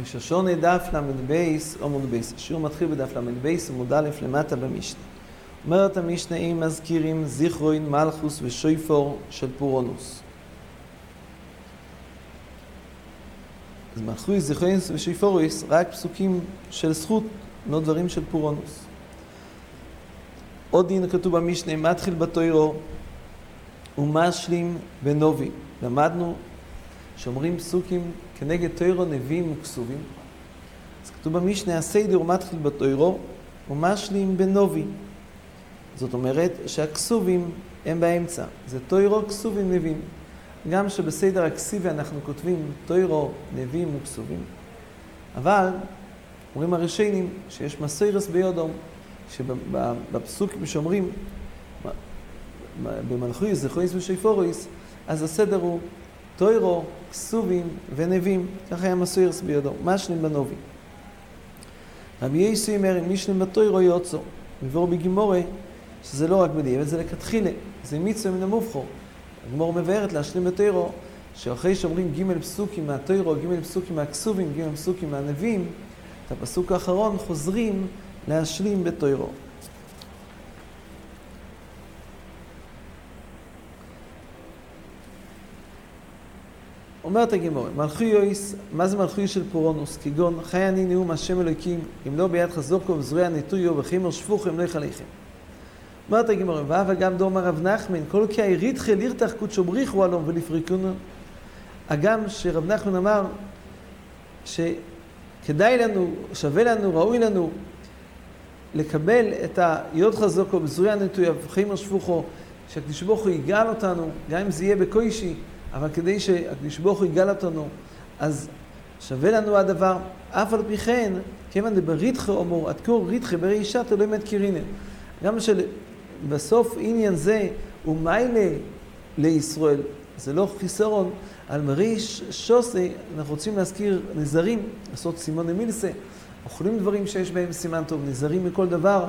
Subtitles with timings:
[0.00, 1.32] ראש השונה דף ל"ב
[1.82, 2.32] עמוד בייס.
[2.36, 5.00] השיעור מתחיל בדף ל"ב עמוד א' למטה במשנה.
[5.64, 10.22] אומרת המשנה אם מזכירים זיכרוין מלכוס ושויפור של פורונוס.
[13.96, 16.40] אז מלכוי זיכרוינס ושויפוריס רק פסוקים
[16.70, 17.24] של זכות,
[17.70, 18.84] לא דברים של פורונוס.
[20.70, 22.74] עוד דין כתוב במשנה, מתחיל בתוירו
[23.98, 25.50] ומשלים בנובי.
[25.82, 26.34] למדנו
[27.16, 29.98] שאומרים פסוקים כנגד תוירו נביאים וכסובים.
[31.04, 31.78] אז כתוב במשנה,
[32.14, 33.18] הוא מתחיל בתוירו
[33.70, 34.84] ומשלים בנובי.
[35.96, 37.50] זאת אומרת שהכסובים
[37.86, 38.44] הם באמצע.
[38.66, 40.00] זה תוירו, כסובים, נביאים.
[40.70, 44.44] גם שבסדר הכסיבי אנחנו כותבים תוירו, נביאים וכסובים.
[45.36, 45.68] אבל
[46.54, 48.70] אומרים הראשונים שיש מסוירס ביודום,
[49.30, 51.10] שבפסוקים שאומרים
[52.82, 54.68] במלכויס, זכרויס ושיפוריס,
[55.08, 55.78] אז הסדר הוא
[56.36, 58.46] תוירו, כסובים ונביאים.
[58.70, 59.72] ככה היה מסוירס ביודו.
[59.84, 60.54] משלים בנובי.
[62.22, 64.18] רבי יסי אומר, אם משלים בתוירו יוצו.
[64.62, 65.42] מבואר בגימורי,
[66.04, 67.50] שזה לא רק בדיעבד, זה לכתחילה.
[67.84, 68.86] זה מצווה מן המובחור.
[69.48, 70.88] הגמור מבארת להשלים בתוירו,
[71.34, 75.66] שאחרי שאומרים ג' פסוקים מהתוירו, ג' פסוקים מהכסובים, ג' פסוקים מהנביאים,
[76.26, 77.86] את הפסוק האחרון חוזרים
[78.28, 79.28] להשלים בתוירו.
[87.04, 89.98] אומרת הגמור, מלכי יויס, מה זה מלכי של פורונוס?
[90.02, 94.62] כגון, חי אני נאום השם אלוקים, אם לא ביד חזוקו וזרוע נטויו וחימר שפוך לא
[94.62, 95.04] יחליכם.
[96.08, 100.92] אומרת הגמור, ואהבה גם דום הרב נחמן, כל כי היריתחל ירתח קודשו בריחו אלום ולפריקונו.
[101.88, 103.24] הגם שרב נחמן אמר
[104.44, 107.50] שכדאי לנו, שווה לנו, ראוי לנו,
[108.74, 112.24] לקבל את היוד חזוקו בזרוע נטויו וחימר שפוכו,
[112.68, 115.34] שהקדוש ברוך הוא יגאל אותנו, גם אם זה יהיה בקוישי,
[115.74, 117.68] אבל כדי שהקדוש ברוך הוא יגאל אותנו,
[118.20, 118.48] אז
[119.00, 119.96] שווה לנו הדבר.
[120.30, 121.12] אף על פי כן,
[121.50, 124.64] כיוון דבריתך אומר, עד כה ריתך ברי אישה תלוי מת קירינן.
[125.24, 127.48] גם שבסוף עניין זה
[127.84, 128.56] הוא מיילה
[129.18, 129.80] לישראל,
[130.18, 131.10] זה לא חיסרון.
[131.48, 131.96] על מרי
[132.30, 135.90] שוסי, אנחנו רוצים להזכיר נזרים, לעשות סימון למילסה,
[136.44, 139.06] אוכלים דברים שיש בהם סימן טוב, נזרים מכל דבר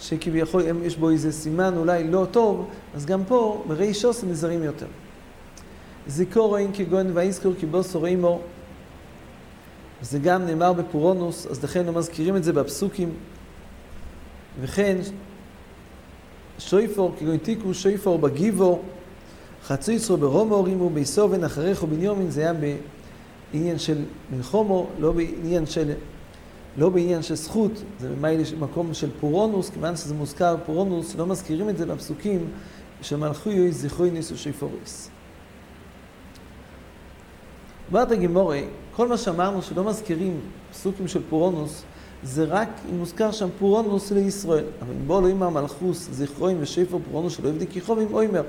[0.00, 4.86] שכביכול יש בו איזה סימן אולי לא טוב, אז גם פה מרי שוסי נזרים יותר.
[6.06, 8.16] זיכורין כגון ויזכור כי בו שורעי.
[10.02, 13.10] זה גם נאמר בפורונוס, אז לכן לא מזכירים את זה בפסוקים.
[14.60, 14.96] וכן,
[16.58, 18.82] שויפור כגון תיקו שויפור בגיבו,
[19.64, 22.52] חצי יצרו ברום הורימו, ביסובן אחריך ובניומין, זה היה
[23.52, 25.92] בעניין של מלחומו, לא בעניין של,
[26.76, 31.68] לא בעניין של זכות, זה במיילי מקום של פורונוס, כיוון שזה מוזכר פורונוס, לא מזכירים
[31.68, 32.50] את זה בפסוקים
[33.02, 35.10] שמלכו יוי זכרוי ניסו שויפוריס.
[37.88, 38.64] אומרת הגימורי,
[38.96, 40.40] כל מה שאמרנו שלא מזכירים
[40.72, 41.82] פסוקים של פורונוס,
[42.22, 44.64] זה רק אם מוזכר שם פורונוס לישראל.
[44.82, 48.42] אבל אם בוא לא יאמר מלכוס, זכרוים ושפר פורונוס שלא יבדי כיכובים, אוימר.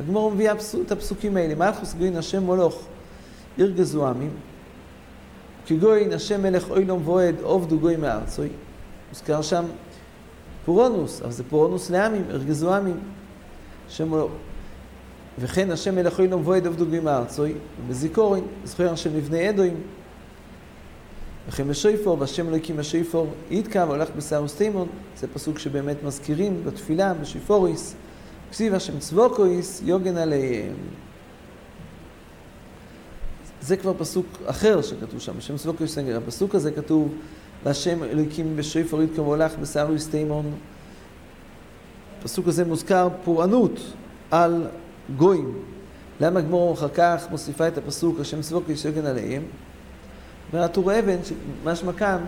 [0.00, 0.54] הגמור מביאה
[0.86, 1.54] את הפסוקים האלה.
[1.54, 2.82] מלכוס גוין השם מולוך,
[3.58, 4.30] ירגזו עמים.
[5.66, 8.48] כגוין השם מלך אוילום ואוהד, עובדו גוי מארצוי.
[9.08, 9.64] מוזכר שם
[10.64, 13.00] פורונוס, אבל זה פורונוס לעמים, ירגזו עמים.
[13.88, 14.30] השם מולוך.
[15.38, 17.54] וכן השם מלך אילום ואוהד עבדו גויים מארצוי,
[17.86, 19.76] ובזיכורין, זכויר של מבני אדוים.
[21.48, 27.94] וכן בשויפור, והשם הקים השויפור, יתקע והולך בשר וסטימון, זה פסוק שבאמת מזכירים בתפילה, בשויפוריס,
[28.50, 30.74] כסיב השם צבוקויס, יוגן עליהם.
[33.60, 37.14] זה כבר פסוק אחר שכתוב שם, השם צבוקויס, הפסוק הזה כתוב,
[37.64, 40.52] והשם אלוהיקים בשויפור יתקע והולך בשר וסטימון.
[42.18, 43.80] הפסוק הזה מוזכר פורענות
[44.30, 44.66] על
[45.16, 45.52] גויים.
[46.20, 49.42] למה גמור אחר כך מוסיפה את הפסוק השם צבוק ישגן עליהם?
[50.52, 51.16] והטור אבן,
[51.64, 52.24] משמע כאן,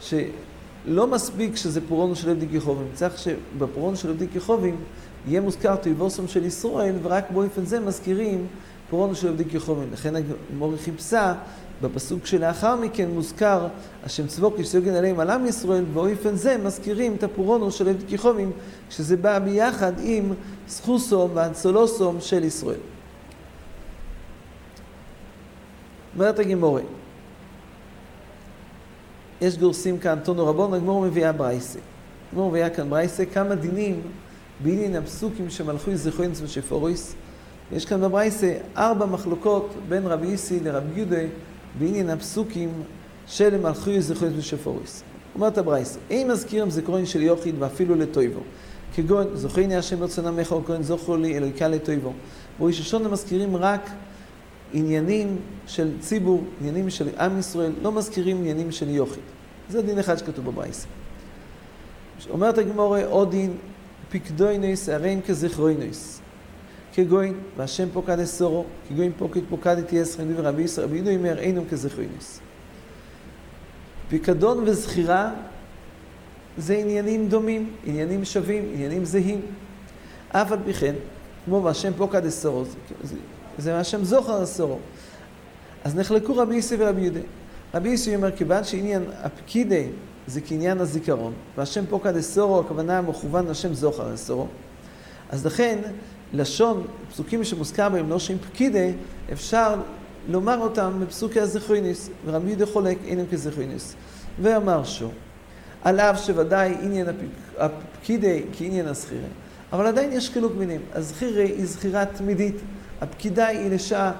[0.00, 4.76] שלא מספיק שזה פורונו של עבדי כיכובים, צריך שבפורונו של עבדי כיכובים
[5.28, 8.46] יהיה מוזכר תיבוסום של ישראל, ורק באופן זה מזכירים
[8.90, 9.88] פורונו של עבדי כיכובים.
[9.92, 11.34] לכן הגמור חיפשה
[11.82, 13.66] בפסוק שלאחר מכן מוזכר
[14.04, 18.50] השם צבוק ישגן עליהם על עם ישראל, באופן זה מזכירים את הפורונו של עבדי כיכובים,
[18.90, 20.32] שזה בא ביחד עם
[20.68, 22.80] סחוסום ואנסולוסום של ישראל.
[26.14, 26.82] אומרת הגימורי,
[29.40, 31.78] יש גורסים כאן טונו רבון, הגמור מביאה ברייסה.
[32.32, 34.02] הגמור מביאה כאן ברייסה כמה דינים
[34.62, 37.14] בעניין הפסוקים שמלכו זכוינס ושפוריס.
[37.72, 41.22] יש כאן בברייסה ארבע מחלוקות בין רבי איסי לרבי יהודה
[41.78, 42.70] בעניין הפסוקים
[43.26, 45.02] של מלכו זכוינס ושפוריס.
[45.34, 48.40] אומרת הברייסה, אין מזכירם זיכרון של יוחיד ואפילו לטויבו.
[48.94, 52.12] כגון, זוכרני השם ברצון עמך, או כהן זוכרו לי אלוהיקה לטויבו.
[52.58, 53.90] בראש השונה מזכירים רק
[54.72, 55.36] עניינים
[55.66, 59.20] של ציבור, עניינים של עם ישראל, לא מזכירים עניינים של יוכי.
[59.68, 60.86] זה דין אחד שכתוב בברייס.
[62.30, 63.56] אומרת הגמורה, עוד דין,
[64.08, 66.20] פיקדוינוס, הרי אם כזכרוינוס.
[66.92, 71.68] כגוין, והשם פוקד אסורו, כגוין פוקד פוקד את יסחן ורבי ישראל, רבי ידו אומר, אינם
[71.68, 72.40] כזכרוינוס.
[74.08, 75.32] פיקדון וזכירה
[76.58, 79.40] זה עניינים דומים, עניינים שווים, עניינים זהים.
[80.28, 80.94] אף על פי כן,
[81.44, 82.64] כמו והשם פוקד אסורו,
[83.02, 83.16] זה,
[83.58, 84.78] זה מהשם זוכר אסורו.
[85.84, 87.20] אז נחלקו רבי יוסי ורבי יהודה.
[87.74, 89.88] רבי יוסי אומר, כיוון שעניין הפקידי
[90.26, 94.46] זה כעניין הזיכרון, והשם פוקד אסורו, הכוונה מכוון לשם זוכר אסורו,
[95.30, 95.78] אז לכן
[96.32, 98.92] לשון, פסוקים שמוזכר בהם לא שם פקידי,
[99.32, 99.74] אפשר
[100.28, 103.94] לומר אותם בפסוקי הזכרויניס, ורבי יהודה חולק אינם כזכרויניס.
[104.42, 105.08] ואמר שו,
[105.82, 107.06] על אף שוודאי עניין
[107.58, 109.20] הפקידי כעניין הזכירי,
[109.72, 110.80] אבל עדיין יש חילוק מינים.
[110.92, 112.56] הזכירי היא זכירה תמידית,
[113.00, 114.12] הפקידה היא לשעה.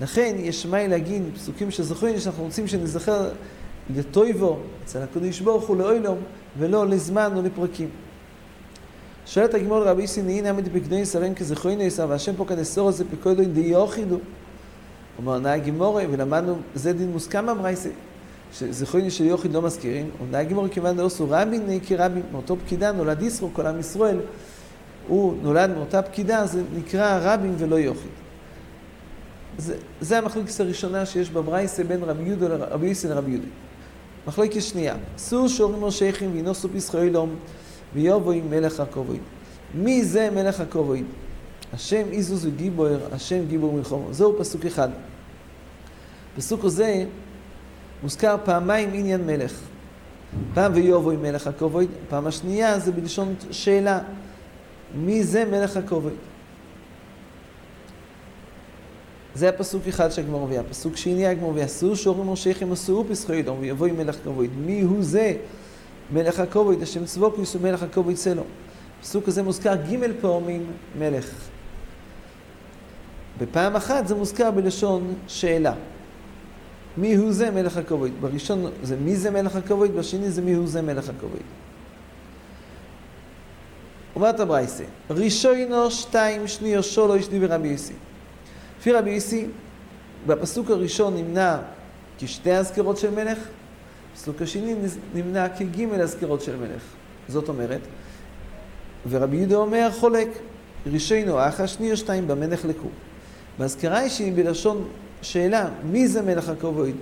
[0.00, 3.30] לכן יש מה להגיד פסוקים של זכרויניס, שאנחנו רוצים שנזכר
[3.96, 6.18] לטויבו, אצל הקדוש ברוך הוא לאוילום,
[6.58, 7.88] ולא לזמן או לפרקים.
[9.26, 13.60] שואלת הגמור רבי סינאי נעמד פקדוי שרים כזכוי נסר, והשם פה כנסור הזה פקודוי די
[13.60, 14.18] יוחידו.
[15.18, 17.88] אומר נאי גימורי, ולמדנו, זה דין מוסכם במרייסי,
[18.52, 23.22] שזכוי של יוחיד לא מזכירים, ונאי גימורי כיוון דאוסו רבין נאי כרבין, מאותו פקידה נולד
[23.22, 24.18] ישרו, כל עם ישראל,
[25.08, 28.10] הוא נולד מאותה פקידה, זה נקרא רבין ולא יוחיד.
[29.58, 33.48] זה, זה המחלוקת הראשונה שיש במרייסה בין רבי יהודה לרבי יסי לרבי יהודה.
[34.26, 37.36] מחלוקת שנייה, סור שורים או שייכים וינוסו פסחו אילום
[37.96, 39.18] ויובוי מלך הכובד.
[39.74, 41.02] מי זה מלך הכובד?
[41.72, 44.12] השם איזוז וגיבור, השם גיבור מלחומו.
[44.12, 44.88] זהו פסוק אחד.
[46.36, 47.04] פסוק הזה
[48.02, 49.60] מוזכר פעמיים עניין מלך.
[50.54, 54.00] פעם ויובוי מלך הכובד, פעם השנייה זה בלשון שאלה.
[54.94, 56.12] מי זה מלך הכובד?
[59.34, 60.62] זה הפסוק אחד שהגמור מביאה.
[60.62, 61.68] פסוק שני הגמור מביאה.
[61.68, 64.50] שאו שורים מושכים עשו פסחו ידום ויבואי מלך כבוד.
[64.64, 65.36] מי הוא זה?
[66.12, 68.42] מלך הכובד, השם צבוקוס הוא מלך הכובד צלו.
[69.00, 70.66] הפסוק הזה מוזכר ג' פעמים
[70.98, 71.30] מלך.
[73.38, 75.72] בפעם אחת זה מוזכר בלשון שאלה.
[76.96, 78.10] מי הוא זה מלך הכובד?
[78.20, 81.42] בראשון זה מי זה מלך הכובד, בשני זה מי הוא זה מלך הכובד.
[84.14, 87.92] אומרת הברייסה, ראשונו שתיים שניו שולוש דיבר רבי יוסי.
[88.78, 89.46] לפי רבי יוסי,
[90.26, 91.58] בפסוק הראשון נמנה
[92.18, 93.38] כשתי אזכרות של מלך,
[94.16, 94.74] הפסוק השני
[95.14, 96.82] נמנה כג' אזכרות של מלך.
[97.28, 97.80] זאת אומרת,
[99.08, 100.28] ורבי יהודה אומר חולק,
[100.86, 102.88] רישינו אחא שני שתיים במה נחלקו.
[103.58, 104.88] באזכרה היא שהיא בלשון
[105.22, 106.92] שאלה, מי זה מלך הכובד?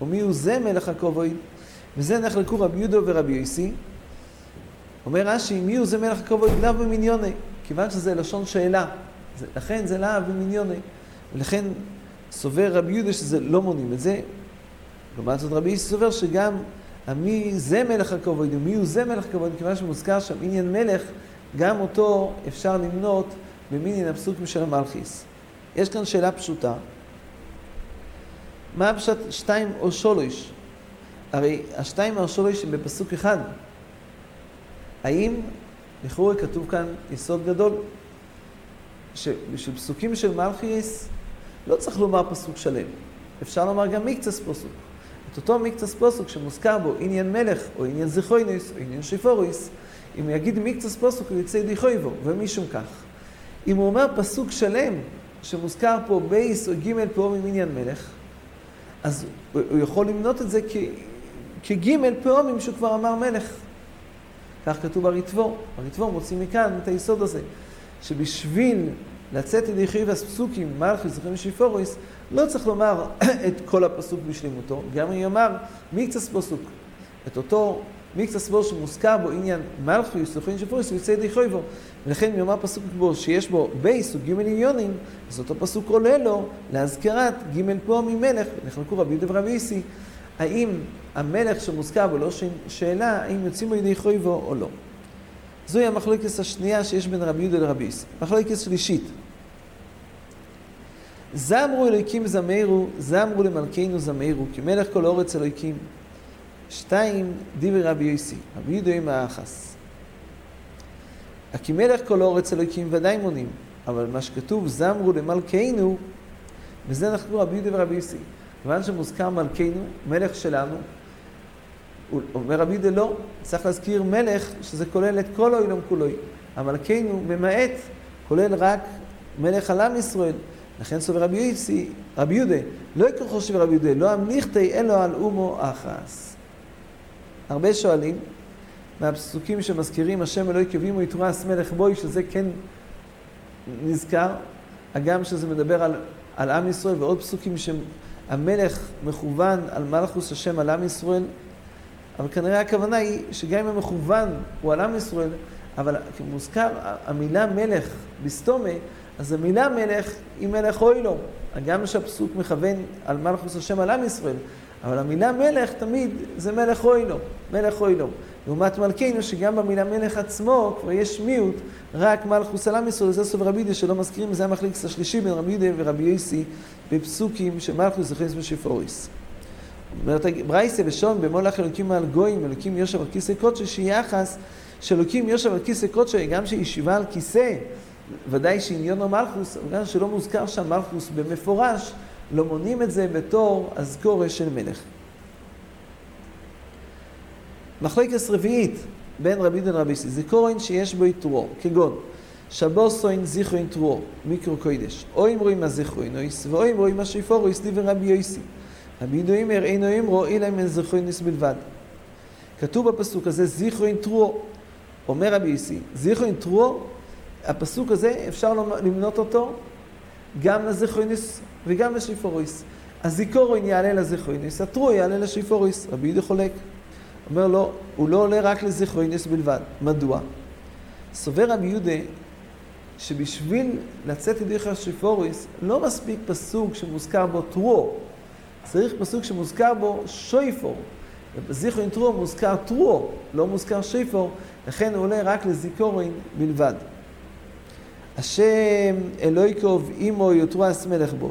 [0.00, 1.30] או מי הוא זה מלך הכובד?
[1.96, 3.72] וזה נחלקו רבי יהודה ורבי יוסי.
[5.06, 6.50] אומר רש"י, מי הוא זה מלך הכובד?
[6.62, 7.32] לאו במניוני,
[7.64, 8.86] כיוון שזה לשון שאלה.
[9.56, 10.80] לכן זה לאו במניוני.
[11.34, 11.64] ולכן
[12.32, 14.20] סובר רבי יהודה שזה לא מונים את זה,
[15.16, 16.56] לעומת זאת רבי יוסי סובר שגם
[17.06, 21.02] המי זה מלך הכבוד ומי הוא זה מלך הכבוד, כיוון שמוזכר שם עניין מלך,
[21.56, 23.26] גם אותו אפשר למנות
[23.72, 25.24] במינין הפסוקים של המלכיס.
[25.76, 26.74] יש כאן שאלה פשוטה.
[28.76, 30.50] מה הפשט שתיים או שולש?
[31.32, 33.38] הרי השתיים או שולש הם בפסוק אחד.
[35.04, 35.34] האם,
[36.04, 37.72] לכאורה כתוב כאן יסוד גדול,
[39.14, 41.08] שבשביל פסוקים של מלכיס
[41.66, 42.86] לא צריך לומר פסוק שלם.
[43.42, 44.72] אפשר לומר גם מקצס פסוק.
[45.32, 49.70] את אותו מקצס פוסוק שמוזכר בו עניין מלך, או עניין זיכרוינוס, או עניין שיפוריס,
[50.18, 53.02] אם הוא יגיד מקצס פוסוק הוא יצא ידי חיובו, ומשום כך.
[53.66, 54.94] אם הוא אומר פסוק שלם,
[55.42, 58.10] שמוזכר פה בייס או גימל פעמים עניין מלך,
[59.02, 60.60] אז הוא יכול למנות את זה.
[61.62, 63.54] כגימל פעמים שהוא כבר אמר מלך.
[64.66, 65.56] כך כתוב בריטב"א.
[65.76, 67.40] בריטב"א מוצאים מכאן את היסוד הזה,
[68.02, 68.88] שבשביל
[69.32, 71.96] לצאת ידי חיוב הספסוקים, מלכי זכרים שיפוריס,
[72.32, 73.04] לא צריך לומר
[73.46, 75.50] את כל הפסוק בשלמותו, גם אם יאמר
[75.92, 76.60] מקצס פסוק.
[77.26, 77.80] את אותו
[78.16, 81.60] מקצס בו שמוזכר בו עניין מלכי זכרים שיפוריס, הוא יצא ידי חיובו.
[82.06, 84.92] ולכן יאמר פסוק בו שיש בו בייס וג' עניונים,
[85.30, 89.82] אז אותו פסוק עולה לו להזכרת ג' פה ממלך, נחלקו רבי יהודה ורבי איסי,
[90.38, 90.68] האם
[91.14, 92.28] המלך שמוזכר בו לא
[92.68, 94.68] שאלה, האם יוצאים בו ידי חיובו או לא.
[95.66, 98.06] זוהי המחלוקת השנייה שיש בין רבי יהודה לרבי איסי.
[98.22, 99.02] מחלוקת שלישית.
[101.34, 105.78] זמרו אלוהיקים זמרו, זמרו למלכנו זמרו, כי מלך כל אורץ אלוהיקים.
[106.70, 109.76] שתיים, דיבר רבי יוסי, רבי יהודה עם האחס.
[111.62, 113.46] כי מלך כל אורץ אלוהיקים ודאי מונים,
[113.86, 115.96] אבל מה שכתוב זמרו למלכנו,
[116.88, 118.16] וזה אנחנו רבי יהודה ורבי יוסי.
[118.62, 120.76] כיוון שמוזכר מלכנו, מלך שלנו,
[122.34, 126.06] אומר רבי יהודה לא, צריך להזכיר מלך שזה כולל את כל העולם כולו.
[126.56, 127.70] המלכנו ממעט,
[128.28, 128.80] כולל רק
[129.38, 130.34] מלך על עם ישראל.
[130.80, 131.88] לכן סובר רבי יוסי,
[132.18, 132.56] רבי יהודה,
[132.96, 136.36] לא יקרו חושב רבי יהודה, לא המליכתי אלו על אומו אחס.
[137.48, 138.18] הרבה שואלים,
[139.00, 142.46] מהפסוקים שמזכירים השם אלוהי קבימו יתרועס מלך בוי, שזה כן
[143.84, 144.28] נזכר,
[144.94, 145.94] הגם שזה מדבר על,
[146.36, 151.22] על עם ישראל, ועוד פסוקים שהמלך מכוון על מלכוס השם על עם ישראל,
[152.18, 154.28] אבל כנראה הכוונה היא שגם אם המכוון
[154.62, 155.30] הוא על עם ישראל,
[155.78, 155.96] אבל
[156.30, 156.68] מוזכר
[157.06, 157.88] המילה מלך
[158.24, 158.70] בסתומה,
[159.22, 161.16] אז המילה מלך היא מלך אוי לו.
[161.66, 162.76] גם שהפסוק מכוון
[163.06, 164.36] על מלכוס השם על עם ישראל,
[164.84, 167.18] אבל המילה מלך תמיד זה מלך אוי לו,
[167.52, 168.08] מלך אוי לו.
[168.46, 171.54] לעומת מלכנו, שגם במילה מלך עצמו כבר יש מיעוט,
[171.94, 175.32] רק מלכוס על עם ישראל, זה סוף רבי יהודה שלא מזכירים, זה המחליקס השלישי בין
[175.32, 176.44] רבי יהודה ורבי יוסי
[176.92, 179.08] בפסוקים שמלכוס זכריס ושפוריס.
[180.02, 184.38] אומרת ברייסה ושון במולך אלוקים על גויים, אלוקים יושב על כיסא קודשו, שיחס
[184.80, 187.54] שאלוקים יושב על כיסא קודשו, גם שישיבה על כיסא,
[188.30, 191.92] ודאי שעניון המלכוס, גם שלא מוזכר שם מלכוס במפורש,
[192.34, 194.78] לא מונים את זה בתור אזכורה של מלך.
[197.82, 198.76] מחלקת רביעית
[199.18, 201.98] בין רבי דן רבי סי, זה קורן שיש בו יתרו, כגון
[202.50, 208.40] שבוסוין זיכרוין תרו, מיקרו קוידש, או אמרואים הזיכרוין אויס, ואו אמרואים השיפורויס דיבר רבי יויסי.
[209.02, 211.54] רבי ידו אומר, אינו אמרו, אלא אם אין זיכרוינס בלבד.
[212.60, 214.38] כתוב בפסוק הזה, זיכרוין תרו,
[215.08, 216.80] אומר רבי יוסי, זיכרוין תרו,
[217.44, 219.52] הפסוק הזה, אפשר למנות אותו
[220.42, 222.64] גם לזיכרוינס וגם לשיפוריס.
[223.04, 225.86] הזיכורין יעלה לזיכרוינס, הטרו יעלה לשיפוריס.
[225.92, 226.52] רבי יהודה חולק.
[227.30, 229.60] אומר לו, הוא לא עולה רק לזיכרוינס בלבד.
[229.82, 230.20] מדוע?
[231.14, 231.92] סובר רבי יהודה
[232.98, 237.94] שבשביל לצאת ידי שיפוריס לא מספיק פסוק שמוזכר בו טרו,
[238.64, 240.76] צריך פסוק שמוזכר בו שויפור.
[241.36, 244.30] ובזיכרון טרו מוזכר טרו, לא מוזכר שיפור,
[244.68, 246.74] לכן הוא עולה רק לזיכורין בלבד.
[248.18, 251.30] השם אלוהיקוב אימו יותרס מלך בו.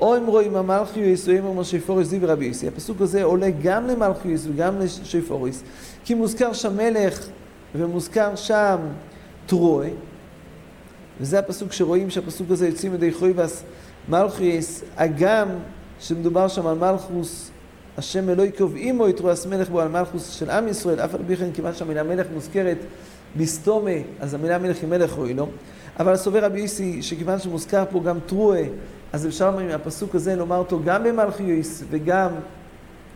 [0.00, 2.68] או אם רואים המלכיוס או אם אומר שיפוריס דיבר רבי יוסי.
[2.68, 5.62] הפסוק הזה עולה גם למלכיוס וגם לשיפוריס,
[6.04, 7.26] כי מוזכר שם מלך
[7.74, 8.76] ומוזכר שם
[9.46, 9.90] טרוי,
[11.20, 13.62] וזה הפסוק שרואים שהפסוק הזה יוצאים ידי חויבס
[14.08, 15.48] מלכיוס, הגם
[16.00, 17.50] שמדובר שם על מלכוס,
[17.98, 21.36] השם אלוהי קובעים או יתרועס מלך בו על מלכוס של עם ישראל, אף על פי
[21.36, 22.78] כן כיוון שהמילה מלך מוזכרת
[23.36, 25.48] בסתומה, אז המילה מלך היא מלך רואי לו.
[25.98, 28.62] אבל סובר רבי יוסי, שכיוון שמוזכר פה גם טרועה,
[29.12, 32.30] אז אפשר מהפסוק הזה לומר אותו גם במלכיוס וגם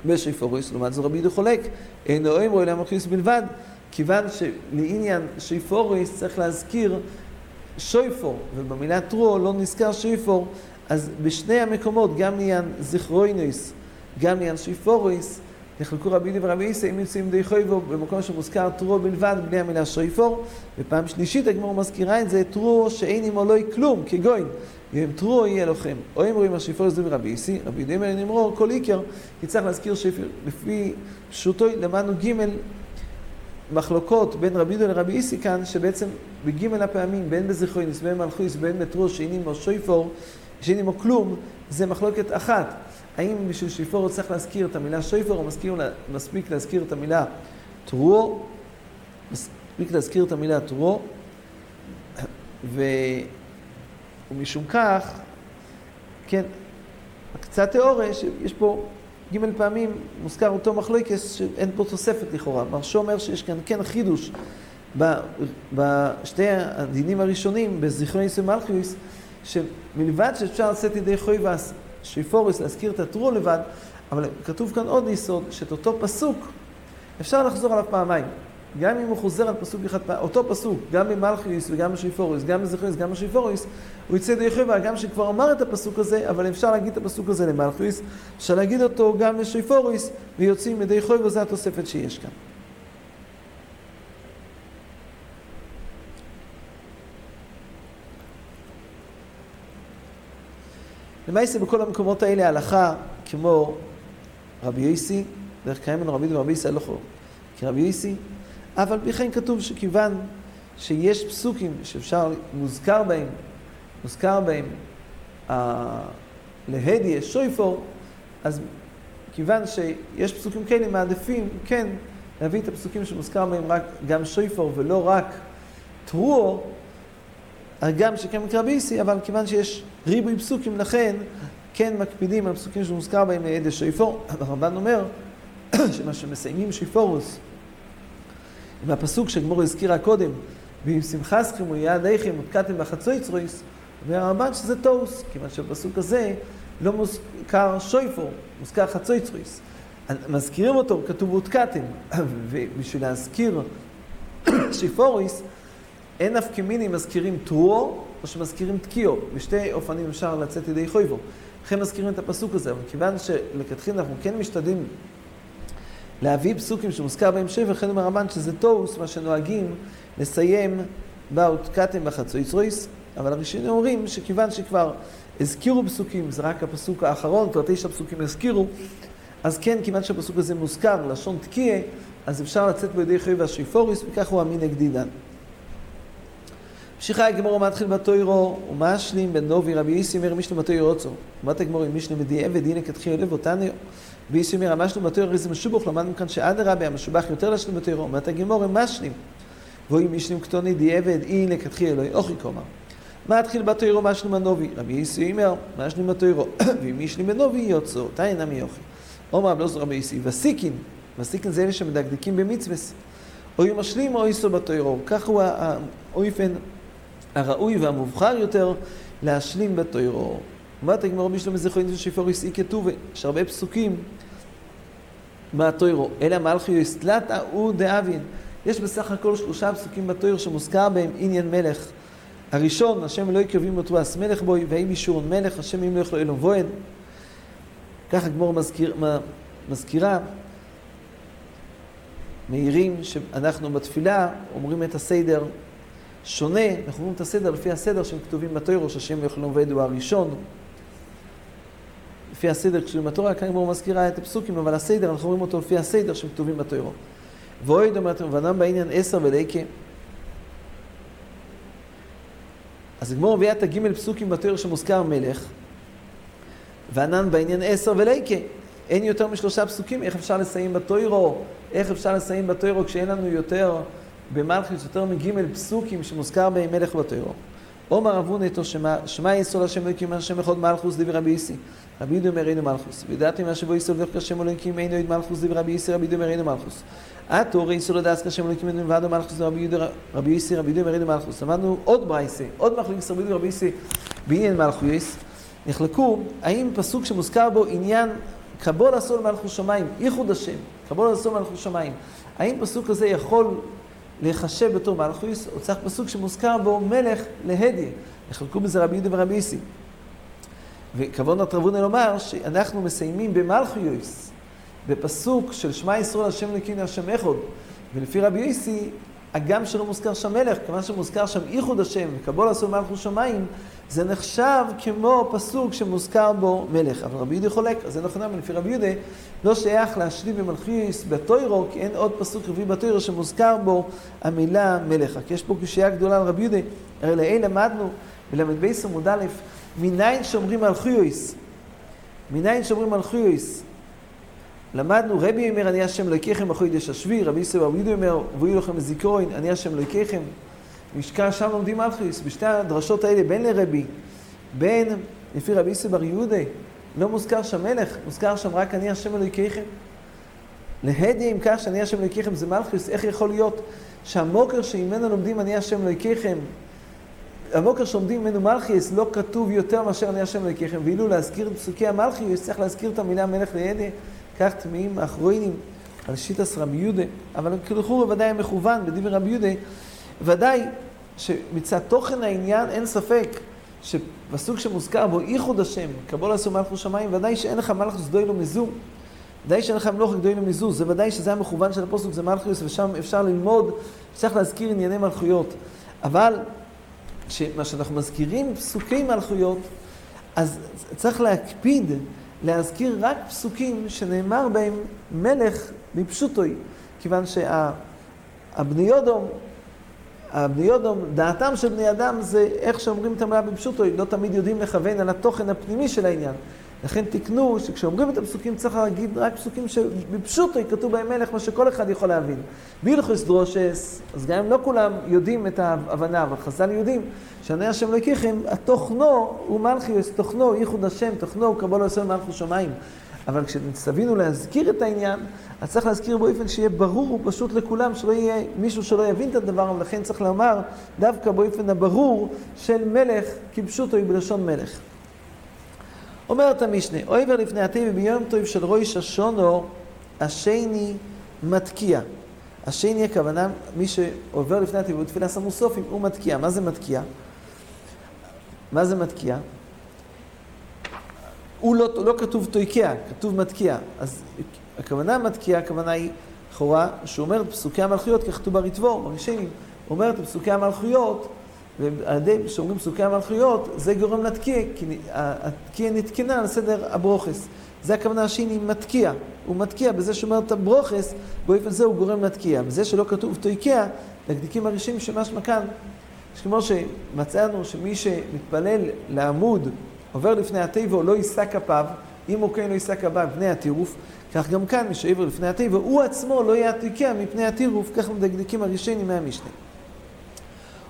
[0.06, 1.60] בשיפוריס, לעומת זאת רבי יהודה חולק,
[2.06, 3.42] אינו אמרו אלא מלכיוס בלבד,
[3.90, 7.00] כיוון שלעניין שיפוריס צריך להזכיר
[7.78, 10.46] שויפור, ובמילה טרו לא נזכר שויפור,
[10.88, 13.72] אז בשני המקומות, גם לעניין זכרוינויס,
[14.20, 15.40] גם לעניין שיפוריס,
[15.80, 19.86] נחלקו רבי יהודה ורבי יסא, אם יוצאים די חויבו במקום שמוזכר טרו בלבד, בלי המילה
[19.86, 20.44] שויפור.
[20.78, 24.44] ופעם שלישית הגמור מזכירה את זה, טרו שאין עמו לא כלום, כגוין.
[24.94, 25.96] אם טרו יהיה לוחם.
[26.16, 29.00] או אם רואים השיפור זה רבי יסי, רבי יהודה מלן אמרו, כל איקר,
[29.42, 30.24] יצטרך להזכיר שיפור.
[30.46, 30.92] לפי
[31.30, 32.34] פשוטו למדנו ג'
[33.72, 36.06] מחלוקות בין רבי יהודה לרבי יסי כאן, שבעצם
[36.44, 40.10] בג' הפעמים, בין בזיכרוינס, בין מלכויס, בין בטרו שאין עמו שויפור,
[40.60, 41.36] שאין עמו כלום,
[41.70, 42.89] זה מחלוקת אחת.
[43.16, 45.76] האם בשביל שיפור צריך להזכיר את המילה שויפור, או מסכים,
[46.12, 47.24] מספיק להזכיר את המילה
[47.84, 48.42] טרו,
[49.32, 51.00] מספיק להזכיר את המילה טרו,
[52.64, 52.82] ו...
[54.30, 55.12] ומשום כך,
[56.26, 56.42] כן,
[57.40, 58.84] קצת תיאוריה, שיש פה
[59.34, 59.90] ג' פעמים
[60.22, 62.64] מוזכר אותו מחלוקס שאין פה תוספת לכאורה.
[62.64, 64.30] מרשו אומר שיש כאן כן חידוש
[65.72, 68.94] בשתי הדינים הראשונים, בזיכרוני סמלכיוס,
[69.44, 73.58] שמלבד שאפשר לצאת ידי חויבס שיפוריס, להזכיר את הטרו לבד,
[74.12, 76.36] אבל כתוב כאן עוד יסוד, שאת אותו פסוק
[77.20, 78.24] אפשר לחזור עליו פעמיים.
[78.80, 82.96] גם אם הוא חוזר על פסוק אחד, אותו פסוק, גם במלכיוס וגם בשיפוריס, גם בזכריס,
[82.96, 83.66] גם בשיפוריס,
[84.08, 87.28] הוא יצא די חובה, גם שכבר אמר את הפסוק הזה, אבל אפשר להגיד את הפסוק
[87.28, 88.00] הזה למלכיוס,
[88.36, 92.30] אפשר להגיד אותו גם לשיפוריס, ויוצאים ידי חובה, זו התוספת שיש כאן.
[101.30, 102.94] למעשה בכל המקומות האלה הלכה
[103.30, 103.74] כמו
[104.62, 105.24] רבי יוסי,
[105.66, 106.96] דרך קיימן רבי דו ורבי יוסי הלכו
[107.58, 108.14] כרבי יוסי,
[108.76, 110.20] אבל פי כן כתוב שכיוון
[110.78, 113.26] שיש פסוקים שאפשר, מוזכר בהם,
[114.02, 114.64] מוזכר בהם
[115.50, 116.00] אה,
[116.68, 117.84] להדיה, שויפור,
[118.44, 118.60] אז
[119.32, 121.88] כיוון שיש פסוקים כאלה, מעדיפים, כן,
[122.40, 125.26] להביא את הפסוקים שמוזכר בהם רק גם שויפור ולא רק
[126.04, 126.72] טרור,
[127.80, 131.16] הגם שכן מקרא ביסי, אבל כיוון שיש ריבוי פסוקים, לכן
[131.74, 134.24] כן מקפידים על פסוקים שמוזכר בהם עד שיפור.
[134.40, 135.04] הרמב"ן אומר
[135.96, 137.38] שמה שמסיימים שיפורוס,
[138.84, 140.30] עם הפסוק שגמור הזכירה קודם,
[140.86, 143.62] ואם שמחסכם ויעדיכם ותקעתם בחצוי צרויס,
[144.06, 146.34] אומר הרמב"ן שזה טוס, כיוון שבפסוק הזה
[146.80, 149.60] לא מוזכר שויפור, מוזכר חצוי צרויס.
[150.28, 151.80] מזכירים אותו, כתוב הותקעתם,
[152.50, 153.62] ובשביל להזכיר
[154.72, 155.42] שיפוריס,
[156.20, 159.16] אין אף כמיני מזכירים טרואו או שמזכירים תקיעו.
[159.34, 161.16] בשתי אופנים אפשר לצאת ידי חויבו.
[161.64, 164.84] לכן מזכירים את הפסוק הזה, אבל כיוון שלכתחילה אנחנו כן משתדלים
[166.22, 169.74] להביא פסוקים שמוזכר בהם שבע, לכן אומר רבן שזה טוס, מה שנוהגים
[170.18, 170.80] לסיים
[171.30, 174.92] באותקתם בחצוי צרויס, אבל הראשונים אומרים שכיוון שכבר
[175.40, 178.66] הזכירו פסוקים, זה רק הפסוק האחרון, כבר תשע פסוקים הזכירו,
[179.44, 181.80] אז כן, כיוון שהפסוק הזה מוזכר, לשון תקיעה,
[182.26, 185.08] אז אפשר לצאת בידי חייב השיפוריס, וכך הוא אמין נגדידן.
[187.00, 191.10] ממשיכה הגמור מתחיל בתוירו, ומשלים בן נובי רבי איסי אומר משלם בתוירו רוצו.
[191.42, 193.64] אומרת הגמור עם משלם בדיעבד, הנה כתחיל לב אותנו.
[194.30, 198.02] ואיסי אומר, המשלם בתוירו איזה משובח, למדנו כאן שאדרבה המשובח יותר לשלם בתוירו.
[198.02, 199.12] אומרת הגמור עם משלים.
[199.90, 202.62] ואוי משלים קטוני דיעבד, הנה כתחיל אלוהי אוכי כלומר.
[203.28, 204.68] מה התחיל בתוירו משלים בנובי?
[204.76, 206.46] רבי איסי אומר, משלים בתוירו,
[206.82, 208.80] ואם משלים בנובי יוצאו, תאי נמי אוכי.
[209.32, 210.72] אומר לא זו רבי איסי, וסיקין,
[211.18, 212.94] וסיקין זה אלה שמדקדקים במצווס.
[213.58, 214.98] אוי משלים או איסו בתוירו.
[215.06, 216.52] כך הוא האויפן
[217.34, 218.74] הראוי והמובחר יותר
[219.22, 220.40] להשלים בתוירו.
[220.82, 223.96] אומרת הגמרא בשלום זכרין שפוריס אי כתובה, יש הרבה פסוקים
[225.54, 228.20] בתוירו, אלא מלכי יסלטה ודאבין.
[228.66, 231.86] יש בסך הכל שלושה פסוקים בתויר שמוזכר בהם עניין מלך.
[232.52, 236.18] הראשון, השם לא יקרבים אותו אס מלך בוי, ואם אישורון מלך, השם אם לא יכלו
[236.18, 236.66] אלו בוהן.
[238.10, 238.94] ככה גמור מזכיר,
[239.68, 240.18] מזכירה,
[242.48, 245.44] מעירים שאנחנו בתפילה אומרים את הסדר
[246.24, 250.34] שונה, אנחנו אומרים את הסדר לפי הסדר שהם כתובים בתוירו, שהשם יאכלו הוא הראשון.
[252.32, 255.76] לפי הסדר כשכתובים בתורה, כאן הוא מזכירה את הפסוקים, אבל הסדר, אנחנו אומרים אותו לפי
[255.76, 256.92] הסדר שהם כתובים בתוירו.
[257.66, 259.58] ואוהד אומרת, ואדם בעניין עשר וליקה.
[263.00, 265.44] אז הגמור מביאה את הגימל פסוקים בתוירו שמוזכר מלך,
[266.92, 268.34] וענן בעניין עשר וליקה.
[268.88, 271.38] אין יותר משלושה פסוקים, איך אפשר לסיים בתוירו?
[271.72, 273.76] איך אפשר לסיים בתוירו כשאין לנו יותר...
[274.34, 277.32] במלכיס יותר מגימל פסוקים שמוזכר בהם מלך בתוירו.
[277.88, 278.62] עומר אבו נטו
[279.06, 281.54] שמע יסוד השם אלוקים השם אחד מלכוס דיבר רבי איסי.
[282.00, 283.04] רבי ידו אומר אינו מלכוס.
[283.08, 286.16] וידעתי מה שבו יסוד דווקא השם אלוקים אינו עד מלכוס דיבר רבי איסי רבי ידו
[286.16, 286.82] אומר אינו מלכוס.
[287.28, 289.40] עתו ראי יסוד לדעת כשם אלוקים אינו ועדו מלכוס
[290.14, 291.42] רבי איסי רבי ידו אומר אינו מלכוס.
[291.42, 293.70] למדנו עוד ברייסה, עוד מחליק רבי ידו רבי איסי
[294.26, 295.16] בעניין מלכויס.
[295.66, 298.08] נחלקו האם פסוק שמוזכר בו עניין
[298.60, 300.56] קבול עשו למלכוס שמיים, ייחוד השם,
[300.88, 301.92] קבול עשו למלכוס שמיים.
[302.38, 303.46] האם פסוק כזה יכול
[304.22, 307.88] להיחשב בתור מלכויס, הוא צריך פסוק שמוזכר בו מלך להדיה.
[308.30, 309.58] יחלקו בזה רבי יהודה ורבי איסי.
[310.96, 314.30] וכבוד נתרבונה לומר שאנחנו מסיימים במלכויס,
[314.88, 317.28] בפסוק של שמע ישראל השם אלוקינו השם אחד,
[317.94, 318.90] ולפי רבי איסי,
[319.34, 323.46] הגם שלא מוזכר שם מלך, כיוון שמוזכר שם איחוד השם, וקבול עשו מלכו שמיים,
[323.90, 327.04] זה נחשב כמו פסוק שמוזכר בו מלך.
[327.04, 328.86] אבל רבי יהודה חולק, אז זה נכון, אבל לפי רבי יהודה
[329.44, 333.86] לא שייך להשלים במלכיס בתוירו, כי אין עוד פסוק רביעי בתוירו שמוזכר בו
[334.22, 335.18] המילה מלך.
[335.26, 336.58] כי יש פה קשייה גדולה על רבי יהודה,
[337.02, 337.88] הרי לעיל למדנו
[338.32, 339.24] בל"ב עמוד א',
[339.80, 341.34] מניין שומרים מלכיוס?
[342.30, 343.62] מניין שומרים מלכיוס?
[344.74, 346.08] למדנו, רבי אומר, אני השם
[346.48, 350.20] בחודש השביעי, רבי ישראל רבי יהודה אומר, ויהיו לכם זיכרון, אני השם אלוקיכם.
[350.98, 353.84] משכן שם לומדים מלכיס, בשתי הדרשות האלה, בין לרבי,
[354.58, 354.88] בין
[355.36, 356.36] לפי רבי ישראל בר יהודה,
[356.98, 359.62] לא מוזכר שם מלך, מוזכר שם רק אני השם אלוקיכם.
[360.84, 363.60] להדי אם כך שאני השם אלוקיכם זה מלכיס, איך יכול להיות
[364.04, 366.38] שהמוקר שממנו לומדים אני השם אלוקיכם,
[367.52, 371.86] המוקר שלומדים ממנו מלכיס לא כתוב יותר מאשר אני השם אלוקיכם, ואילו להזכיר את פסוקי
[371.86, 373.90] המלכיס צריך להזכיר את המילה מלך להדי,
[374.40, 375.56] כך טמאים האחרונים
[376.08, 377.02] על שיטס רבי יהודה,
[377.36, 379.48] אבל כלכו בוודאי מכוון בדבר רבי יהודה,
[380.24, 380.62] ודאי
[381.16, 383.28] שמצד תוכן העניין אין ספק
[383.82, 388.66] שפסוק שמוזכר בו ייחוד השם, קבול עשו מלכו שמיים, ודאי שאין לך מלכוס דוילו מזו.
[389.46, 390.72] ודאי שאין לך מלוך גדוילו מזו.
[390.72, 393.74] זה ודאי שזה המכוון של הפוסק, זה מלכוס, ושם אפשר ללמוד,
[394.14, 395.54] צריך להזכיר ענייני מלכויות.
[396.04, 396.34] אבל
[397.56, 399.58] מה שאנחנו מזכירים פסוקי מלכויות,
[400.36, 400.58] אז
[400.96, 401.92] צריך להקפיד
[402.44, 404.74] להזכיר רק פסוקים שנאמר בהם
[405.12, 406.54] מלך מפשוטוי,
[407.00, 409.28] כיוון שהבני יודום
[410.32, 414.60] הבני יודום, דעתם של בני אדם זה איך שאומרים את המילה בפשוטו, לא תמיד יודעים
[414.60, 416.34] לכוון על התוכן הפנימי של העניין.
[416.84, 421.68] לכן תקנו שכשאומרים את הפסוקים צריך להגיד רק פסוקים שבפשוטו כתוב בהם מלך, מה שכל
[421.68, 422.42] אחד יכול להבין.
[422.82, 427.02] בהלכוס דרושס, אז גם אם לא כולם יודעים את ההבנה, אבל חז"ל יודעים
[427.42, 432.70] שעני השם לקיכם, התוכנו הוא מלכיוס, תוכנו ייחוד השם, תוכנו הוא קבול עושה מלכו שמיים.
[433.28, 435.20] אבל כשנצטווינו להזכיר את העניין,
[435.60, 439.72] אז צריך להזכיר באופן שיהיה ברור פשוט לכולם, שלא יהיה מישהו שלא יבין את הדבר,
[439.76, 440.60] ולכן צריך לומר
[441.00, 444.80] דווקא באופן הברור של מלך, כפשוטו היא בלשון מלך.
[446.30, 449.66] אומרת המשנה, אויבר לפני הטבע ביום טוב של ראש השונו,
[450.20, 450.92] השני
[451.42, 452.00] מתקיע.
[452.66, 456.38] השני הכוונה, מי שעובר לפני הטבע בתפילה סמוסופים, הוא מתקיע.
[456.38, 457.02] מה זה מתקיע?
[458.72, 459.36] מה זה מתקיע?
[461.60, 463.78] הוא לא, לא כתוב תויקע, כתוב מתקיע.
[464.00, 464.22] אז
[464.78, 466.10] הכוונה מתקיע, הכוונה היא
[466.52, 469.48] לכאורה, שהוא אומר פסוקי המלכויות, כך כתוב בריטבור, בראשונים,
[469.90, 471.28] אומר את פסוקי המלכויות,
[471.80, 477.48] ועל ידי שאומרים פסוקי המלכויות, זה גורם לתקיע, כי התקיע נתקנה על סדר הברוכס.
[477.82, 479.12] זה הכוונה השני מתקיע,
[479.46, 481.14] הוא מתקיע בזה שאומר את הברוכס,
[481.46, 482.62] באופן זה הוא גורם לתקיע.
[482.62, 483.86] בזה שלא כתוב תויקע,
[484.28, 485.62] לדקדיקים הראשונים שמשמע כאן,
[486.42, 489.68] כמו שמצאנו שמי שמתפלל לעמוד
[490.12, 491.84] עובר לפני התיבו, לא יישא כפיו,
[492.28, 493.94] אם הוא כן לא יישא כפיו מפני הטירוף,
[494.34, 498.62] כך גם כאן, מי שעבר לפני התיבו, הוא עצמו לא יעתיקה מפני הטירוף, כך מדקדקים
[498.62, 499.50] הראשונים מהמשנה.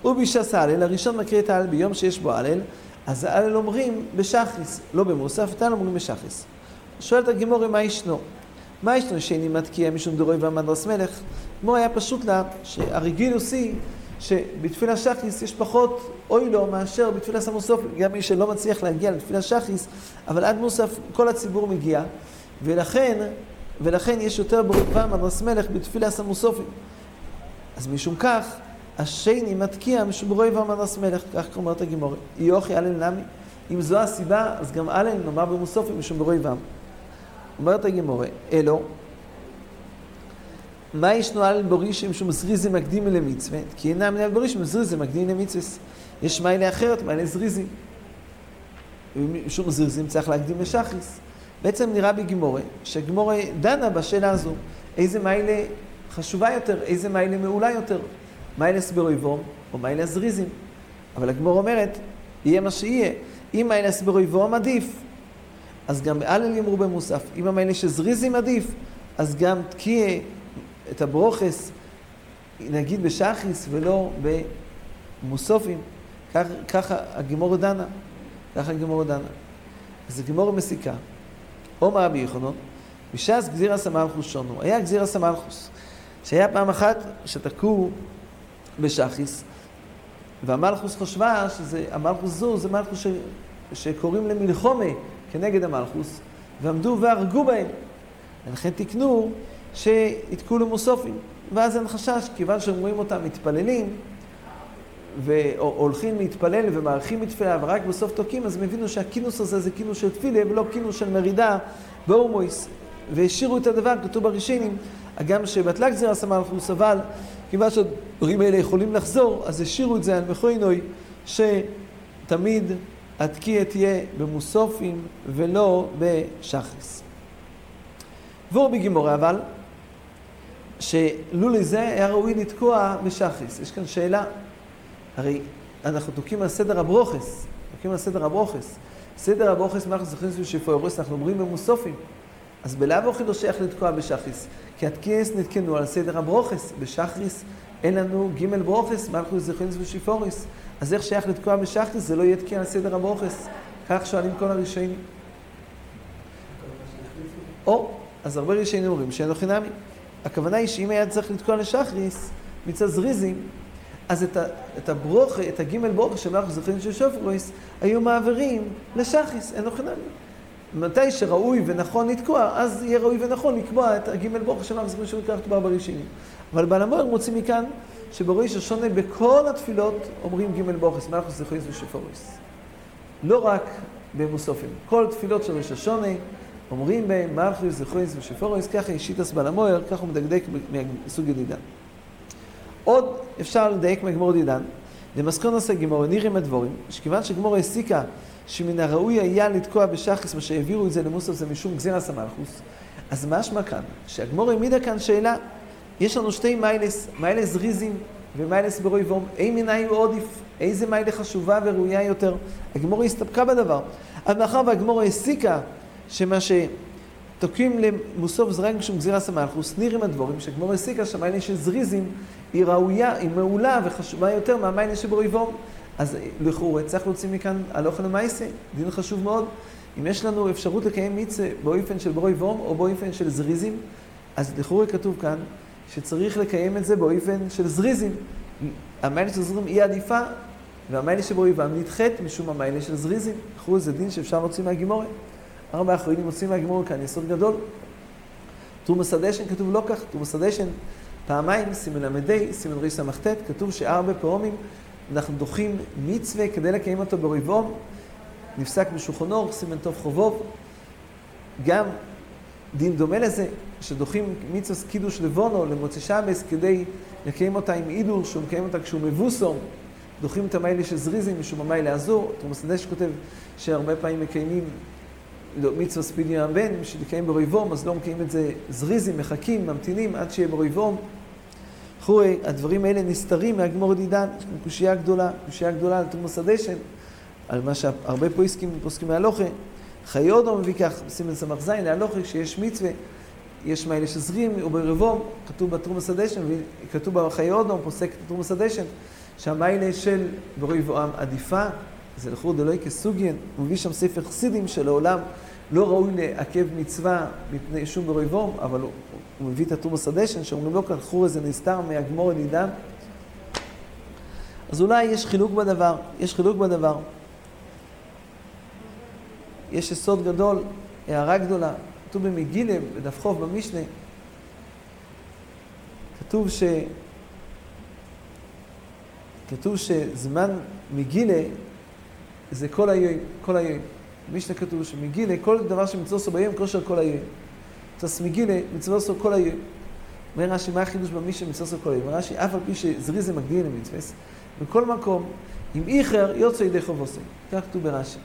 [0.05, 2.61] ובש"ס הלל, הראשון מקריא את ההלל ביום שיש בו הלל,
[3.07, 6.45] אז ההלל אומרים בשחריס, לא במוסף, את ההלל אומרים בשחריס.
[7.01, 8.19] שואלת הגימורי, מה ישנו?
[8.83, 11.21] מה ישנו שאיני מתקיע משום דורוי ועמד מלך?
[11.61, 13.75] כמו היה פשוט לה, שהרגילוס היא
[14.21, 19.43] שבתפילה שחיס יש פחות אוי לו מאשר בתפילה סמוסוף, גם מי שלא מצליח להגיע לתפילה
[19.43, 19.87] שחיס,
[20.29, 22.03] אבל עד מוסף כל הציבור מגיע,
[22.63, 23.29] ולכן,
[23.81, 26.67] ולכן יש יותר ברוכבה מדרס מלך בתפילה סמוסופים.
[27.77, 28.47] אז משום כך,
[29.01, 32.17] השני מתקיע משום ברוכבה מדרס מלך, כך אומרת הגימורי.
[32.39, 33.23] יוכי אלל נמי.
[33.71, 36.55] אם זו הסיבה, אז גם אלל נאמר במוסופים משום ברוכבה.
[37.59, 38.83] אומרת הגימורי, אלו,
[40.95, 43.59] מה ישנו על בורישים שמזריזי מקדים למצווה?
[43.77, 45.65] כי אינם מנהל בורישים מזריזי מקדים למצווה.
[46.23, 47.65] יש מיילה אחרת, מיילה זריזי.
[49.49, 51.19] שום זריזים צריך להקדים לשחריס.
[51.63, 54.53] בעצם נראה בגימורה, שגימורה דנה בשאלה הזו,
[54.97, 55.65] איזה מיילה
[56.11, 58.01] חשובה יותר, איזה מיילה מעולה יותר,
[58.59, 60.49] מיילה סברויבום או מיילה זריזים.
[61.17, 61.99] אבל הגמור אומרת,
[62.45, 63.13] יהיה מה שיהיה.
[63.55, 65.03] אם מיילה סברויבום עדיף,
[65.89, 67.23] אז גם אל יאמרו במוסף.
[67.37, 68.67] אם המיילה שזריזים עדיף,
[69.19, 70.19] אז גם תקיע
[70.91, 71.71] את הברוכס,
[72.61, 74.11] נגיד בשחיס ולא
[75.23, 75.79] במוסופים.
[76.35, 77.85] כך, ככה הגימור דנה.
[78.57, 79.29] ככה הגימור דנה.
[80.09, 80.95] אז הגימור מסיקה.
[81.83, 82.53] אומר רבי יחונו,
[83.15, 84.63] בש"ס גזירס המלכוס שונו.
[84.63, 85.71] היה גזירס המלכוס.
[86.25, 87.91] שהיה פעם אחת שתקעו
[88.81, 89.45] בשחיס,
[90.45, 93.07] והמלכוס חשבה שזה, המלכוס זו, זה מלכוס ש,
[93.73, 94.85] שקוראים למלחומה
[95.33, 96.21] כנגד המלכוס,
[96.63, 97.67] ועמדו והרגו בהם.
[98.49, 99.31] ולכן תיקנו
[99.75, 101.19] שיתקעו למוסופים.
[101.53, 103.97] ואז אין חשש, כיוון שהם רואים אותם מתפללים,
[105.25, 110.11] והולכים להתפלל ומארחים מתפילה, ורק בסוף תוקעים, אז הם הבינו שהכינוס הזה זה כינוס של
[110.11, 111.59] תפילה, ולא כינוס של מרידה
[112.07, 112.69] בהומויס.
[113.15, 114.77] והשאירו את הדבר, כתוב בראשינים,
[115.17, 116.99] הגם שבטלה גזירה סמלכוס, אבל
[117.51, 120.81] כיוון שהדברים האלה יכולים לחזור, אז השאירו את זה על מכוינוי,
[121.27, 122.65] שתמיד
[123.19, 127.03] התקיע תהיה במוסופים ולא בשחריס.
[128.53, 129.41] והוא בגימורה אבל,
[130.81, 133.61] שלולי זה היה ראוי לתקוע בשחריס.
[133.61, 134.25] יש כאן שאלה,
[135.17, 135.41] הרי
[135.85, 138.79] אנחנו תוקעים על סדר הברוכס, תוקעים על סדר הברוכס.
[139.17, 141.95] סדר הברוכס, מה אנחנו זוכרים סביב שפוירוס, אנחנו אומרים במוסופים.
[142.65, 144.47] אז בלאו אוכי לא שייך לתקוע בשחריס,
[144.79, 147.45] כי התקיעס נתקנו על סדר הברוכס, בשחריס
[147.83, 150.47] אין לנו ג' ברוכס, זוכרים סביב שפוריס.
[150.81, 152.03] אז איך שייך לתקוע בשחריס?
[152.03, 153.49] זה לא יהיה תקיע על סדר הברוכס.
[153.89, 154.97] כך שואלים כל הראשונים.
[157.67, 157.91] או,
[158.25, 159.69] אז הרבה ראשונים אומרים שאין לו חינמי.
[160.25, 162.31] הכוונה היא שאם היה צריך לתקוע לשחריס,
[162.67, 163.43] מצד זריזים,
[164.09, 164.45] אז את, ה,
[164.79, 169.91] את הברוכה, את הגימל ברוכה שאנחנו זוכרים של שופרויס, היו מעבירים לשחיס, אין לו חינמי.
[170.75, 175.23] מתי שראוי ונכון לתקוע, אז יהיה ראוי ונכון לקבוע את הגימל ברוכה שאנחנו זוכרים שהוא
[175.29, 176.07] כך תואר בראשינים.
[176.53, 177.65] אבל בעל המוער מוציא מכאן
[178.13, 182.39] שבראש השונה בכל התפילות אומרים גימל ברוכס, מלכוס זכויס ושופרויס.
[183.23, 183.63] לא רק
[184.15, 186.07] במוסופים, כל תפילות של ראש השונה
[186.71, 190.43] אומרים בהם מלכוס זכויס ושופרויס, ככה אישית בעל המוער, ככה הוא מדקדק
[191.07, 191.57] מסוג ידידן.
[192.85, 194.63] עוד אפשר לדייק מגמור דידן,
[195.17, 198.03] למסכון עושה גמור, נירים הדבורים, שכיוון שגמור הסיקה
[198.51, 202.61] שמן הראוי היה לתקוע בשחס, מה שהעבירו את זה למוסף זה משום גזירס המלכוס,
[203.11, 205.37] אז משמע כאן, שהגמור העמידה כאן שאלה,
[206.01, 207.97] יש לנו שתי מיילס, מיילס זריזים
[208.37, 210.25] ומיילס ברוי ואום, אי מיני הוא עודיף,
[210.61, 212.35] איזה מיילה חשובה וראויה יותר?
[212.77, 213.81] הגמור הסתפקה בדבר.
[214.27, 215.61] אבל מאחר והגמור הסיקה
[216.09, 216.53] שמה ש...
[217.39, 222.09] תוקעים למוסוף זרעים כשום גזירס המלכוס, נירים הדבורים, שגמור הסיקה שהמיילה של זריזים
[222.53, 225.57] היא ראויה, היא מעולה וחשובה יותר מהמיילה שבאויבום.
[226.01, 229.45] אז לכאורה צריך להוציא מכאן הלוך למעשה, דין חשוב מאוד.
[229.99, 233.77] אם יש לנו אפשרות לקיים מצווה באופן של ברוי ואום או באופן של זריזים,
[234.37, 235.37] אז לכאורה כתוב כאן
[235.95, 238.13] שצריך לקיים את זה באופן של זריזים.
[239.03, 240.21] המיילה של זריזים היא עדיפה,
[240.91, 243.35] והמיילה של ברוי ואום נדחית משום המיילה של זריזים.
[243.57, 245.07] לכאורה זה דין שאפשר להוציא מהגימורת.
[245.75, 247.55] ארבע אחרונים מוצאים מהגימורת כאן יסוד גדול.
[248.85, 250.67] תרומס הדשן כתוב לא כך, תרומס הדשן
[251.27, 254.57] פעמיים, סימן ל"ה, סימן רס"ט, כתוב שארבע פעמים
[255.13, 257.75] אנחנו דוחים מצווה כדי לקיים אותו ברבעון,
[258.59, 260.43] נפסק בשולחן אור, סימן טוב חובוב.
[261.67, 261.85] גם
[262.77, 263.47] דין דומה לזה,
[263.81, 266.85] שדוחים מצווה קידוש לבונו למוצא שבס כדי
[267.27, 269.59] לקיים אותה עם אידור, שהוא מקיים אותה כשהוא מבוסום.
[270.21, 272.29] דוחים את המיילה של זריזים משום המיילה הזו.
[272.41, 273.09] תרומס הדשן כותב
[273.59, 274.65] שהרבה פעמים מקיימים
[275.61, 280.15] לא, מצווה ספידי הבן, בשביל לקיים ברויבום, אז לא מקיים את זה זריזים, מחכים, ממתינים
[280.15, 280.97] עד שיהיה ברויבום.
[282.01, 286.77] חורי, הדברים האלה נסתרים מהגמור דידן, יש לנו קושייה גדולה, קושייה גדולה על תרומוס הדשן,
[287.49, 289.45] על מה שהרבה פה עסקים פוסקים מהלוכה.
[290.07, 292.91] חיי אודו מביא כך, סימן סמ"ך זין, להלוכה, כשיש מצווה,
[293.67, 296.41] יש מאלה שזרים, וברבום, כתוב בתרומוס הדשן,
[296.87, 298.85] וכתוב בחיי אודו, פוסק תרומוס הדשן,
[299.39, 300.27] שהמיילה של
[300.61, 301.65] ברוי ואוהם עדיפה,
[302.19, 305.19] זה לכאורה דלוי כסוגיין, הוא מביא שם ספר חסידים שלעולם
[305.73, 308.91] לא ראוי לעכב מצווה מפני שום ברוי ואום, אבל הוא,
[309.39, 312.69] הוא מביא את התומוס הדשן, שאומרים לו כאן חור איזה נסתר מהגמור הנידן.
[314.73, 316.99] אז אולי יש חילוק בדבר, יש חילוק בדבר.
[319.73, 320.63] יש יסוד גדול,
[321.09, 321.73] הערה גדולה,
[322.09, 323.81] כתוב במגילה, בדף חוף במשנה,
[326.19, 326.63] כתוב ש...
[329.51, 330.51] כתוב שזמן
[330.95, 331.43] מגילה
[332.51, 333.13] זה כל היום,
[333.45, 333.79] כל היום.
[334.33, 337.21] במשנה כתוב שמגילה, כל דבר שמצווה עשו ביום, כושר כל היום.
[337.99, 339.57] תס מגילה, מצווה עשו כל היום.
[340.37, 342.03] אומר רש"י, מה החידוש במשנה מצווה עשו כל היום?
[342.03, 343.99] אומר רש"י, אף על פי שזריז זה מגדיל למצווה,
[344.63, 345.25] בכל מקום,
[345.77, 347.21] אם איחר, יוצא ידי חובוסי.
[347.53, 348.19] כך כתוב ברש"י.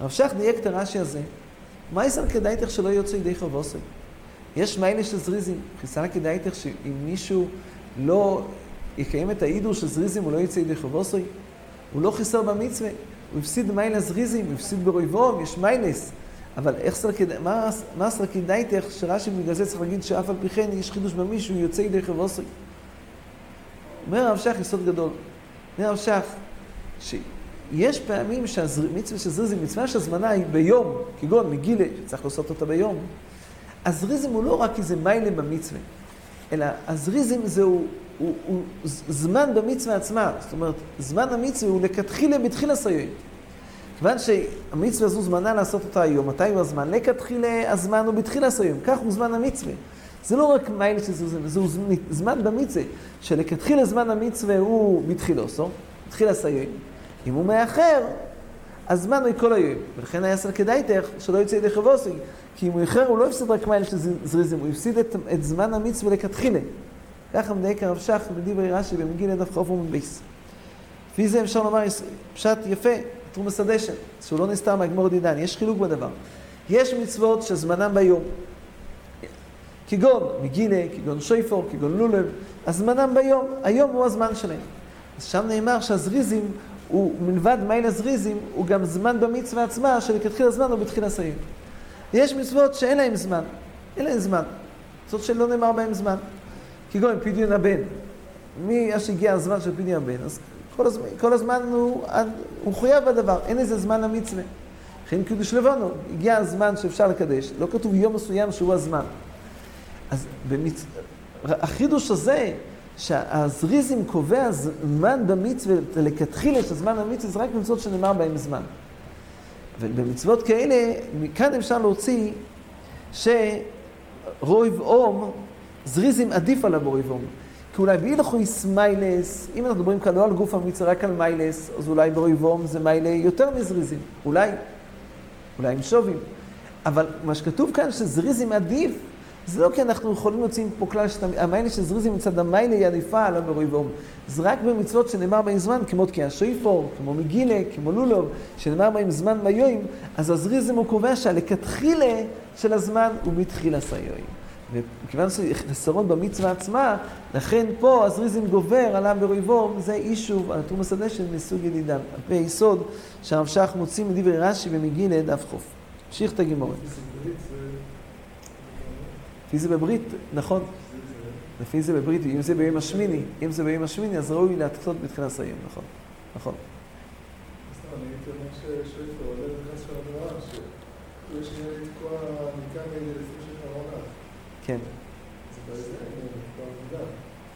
[0.00, 1.20] הרב שך דייק את הרש"י הזה,
[1.92, 3.78] מה יסר כדאיתך שלא יוצא ידי חובוסי?
[4.56, 7.46] יש מיילה של זריזים, חיסה כדאיתך שאם מישהו
[8.04, 8.42] לא
[8.98, 11.22] יקיים את האידור של זריזים, הוא לא יצא ידי חובוסי?
[11.92, 12.90] הוא לא חיסר במצווה.
[13.32, 16.12] הוא הפסיד מיילס ריזים, הוא הפסיד ברויבום, יש מיילס.
[16.56, 17.30] אבל איך סרקיד...
[17.98, 21.82] מה, סרקידאיתך שרש"י בגלל זה צריך להגיד שאף על פי כן יש חידוש במישהו יוצא
[21.82, 22.42] ידי חברוסי.
[24.06, 25.10] אומר הרב שך יסוד גדול.
[25.78, 26.20] אומר הרב שך
[27.00, 32.98] שיש פעמים שהמצווה של זריזים, מצווה שהזמנה היא ביום, כגון מגילה, שצריך לעשות אותה ביום.
[33.84, 35.80] הזריזם הוא לא רק איזה מיילה במצווה,
[36.52, 37.84] אלא הזריזם זהו
[38.22, 38.62] הוא, הוא
[39.08, 40.32] זמן במצווה עצמה.
[40.40, 43.08] זאת אומרת, זמן המצווה הוא לכתחילה בתחילה סיום.
[43.98, 46.90] כיוון שהמצווה הזו זמנה לעשות אותה היום, מתי הוא הזמן?
[46.90, 48.78] לכתחילה הזמן הוא בתחילה סיום.
[48.84, 49.72] כך הוא זמן המצווה.
[50.24, 51.60] זה לא רק מייל שזה זמן, זה
[52.10, 52.82] זמן במצווה,
[53.20, 55.68] שלכתחילה זמן המצווה הוא בתחילוסו,
[56.08, 56.66] בתחילה סיום.
[57.26, 58.00] אם הוא מאחר,
[58.88, 59.78] הזמן הוא כל היום.
[59.98, 62.10] ולכן היה סר כדאיתך שלא יצא ידי חבוסי.
[62.56, 65.44] כי אם הוא איחר, הוא לא הפסיד רק מייל של זריזם, הוא הפסיד את, את
[65.44, 66.60] זמן המצווה לכתחילה.
[67.34, 70.20] ככה מדייק הרב שך בדברי רש"י במגילה דף חוף ומבייס.
[71.12, 71.82] לפי זה אפשר לומר
[72.34, 72.94] פשט יפה,
[73.32, 73.92] תרומס הדשן,
[74.26, 76.08] שהוא לא נסתר מהגמור דידן, יש חילוק בדבר.
[76.70, 78.22] יש מצוות שזמנם ביום.
[79.88, 82.26] כגון מגילה, כגון שויפור, כגון לולב,
[82.66, 84.60] הזמנם ביום, היום הוא הזמן שלהם.
[85.18, 86.50] אז שם נאמר שהזריזים,
[86.88, 91.34] הוא מלבד מייל הזריזים, הוא גם זמן במצווה עצמה, שלכתחיל הזמן הוא בתחיל הסיים.
[92.14, 93.42] יש מצוות שאין להם זמן,
[93.96, 94.42] אין להם זמן.
[95.06, 96.16] מצוות שלא נאמר בהם זמן.
[96.92, 97.80] כגון פדיון הבן.
[98.66, 100.38] מאז שהגיע הזמן של פדיון הבן, אז
[100.76, 102.04] כל הזמן, כל הזמן הוא,
[102.64, 104.42] הוא מחויב בדבר, אין איזה זמן למצווה.
[105.06, 109.02] לכן קידוש לבנו, הגיע הזמן שאפשר לקדש, לא כתוב יום מסוים שהוא הזמן.
[110.10, 110.84] אז במצ...
[111.44, 112.52] החידוש הזה,
[112.96, 118.62] שהזריזם קובע זמן במצווה, לכתחילה של זמן המצווה, זה רק במצוות שנאמר בהם זמן.
[119.80, 122.32] ובמצוות כאלה, מכאן אפשר להוציא
[123.12, 125.32] שרויב אום
[125.86, 127.20] זריזים עדיף על הבוריבום.
[127.74, 131.70] כי אולי בהילכו איסמיילס, אם אנחנו מדברים כאן לא על גוף המצווה, רק על מיילס,
[131.78, 133.98] אז אולי בוריבום זה מיילה יותר מזריזים.
[134.26, 134.50] אולי,
[135.58, 136.16] אולי עם שובים.
[136.86, 138.92] אבל מה שכתוב כאן שזריזים עדיף,
[139.46, 143.24] זה לא כי אנחנו יכולים להוציא פה כלל שהמיילה של זריזים מצד המיילה היא עדיפה
[143.24, 143.88] על הבוריבום.
[144.28, 149.10] זה רק במצוות שנאמר בהם זמן, כמו תקיע שויפור, כמו מגילה, כמו לולוב, שנאמר בהם
[149.10, 149.82] זמן ביום,
[150.16, 152.22] אז הזריזם הוא קובע שהלכתחילה
[152.56, 154.41] של הזמן הוא מתחילה סיום.
[154.72, 156.96] וכיוון שחסרון במצווה עצמה,
[157.34, 161.98] לכן פה הזריזם גובר עליו ברויבום, זה אישוב על תרום השדה של מסוג ידידם.
[162.14, 162.82] על פי היסוד
[163.22, 165.64] שהרב שך מוציא מדברי רש"י ומגיל לדף חוף.
[166.08, 166.76] המשיך את הגימורת.
[169.46, 170.02] לפי זה בברית,
[170.34, 170.62] נכון.
[171.60, 175.40] לפי זה בברית, אם זה ביום השמיני, אם זה ביום השמיני, אז ראוי להתקצות בתחילת
[175.40, 175.84] היום, נכון.
[176.36, 176.54] נכון.
[181.32, 182.10] שיש עניין לתקוע
[182.58, 184.02] מכאן לפני שפר העונה.
[184.66, 184.78] כן.
[185.54, 185.61] זה באיזה כבר מודע.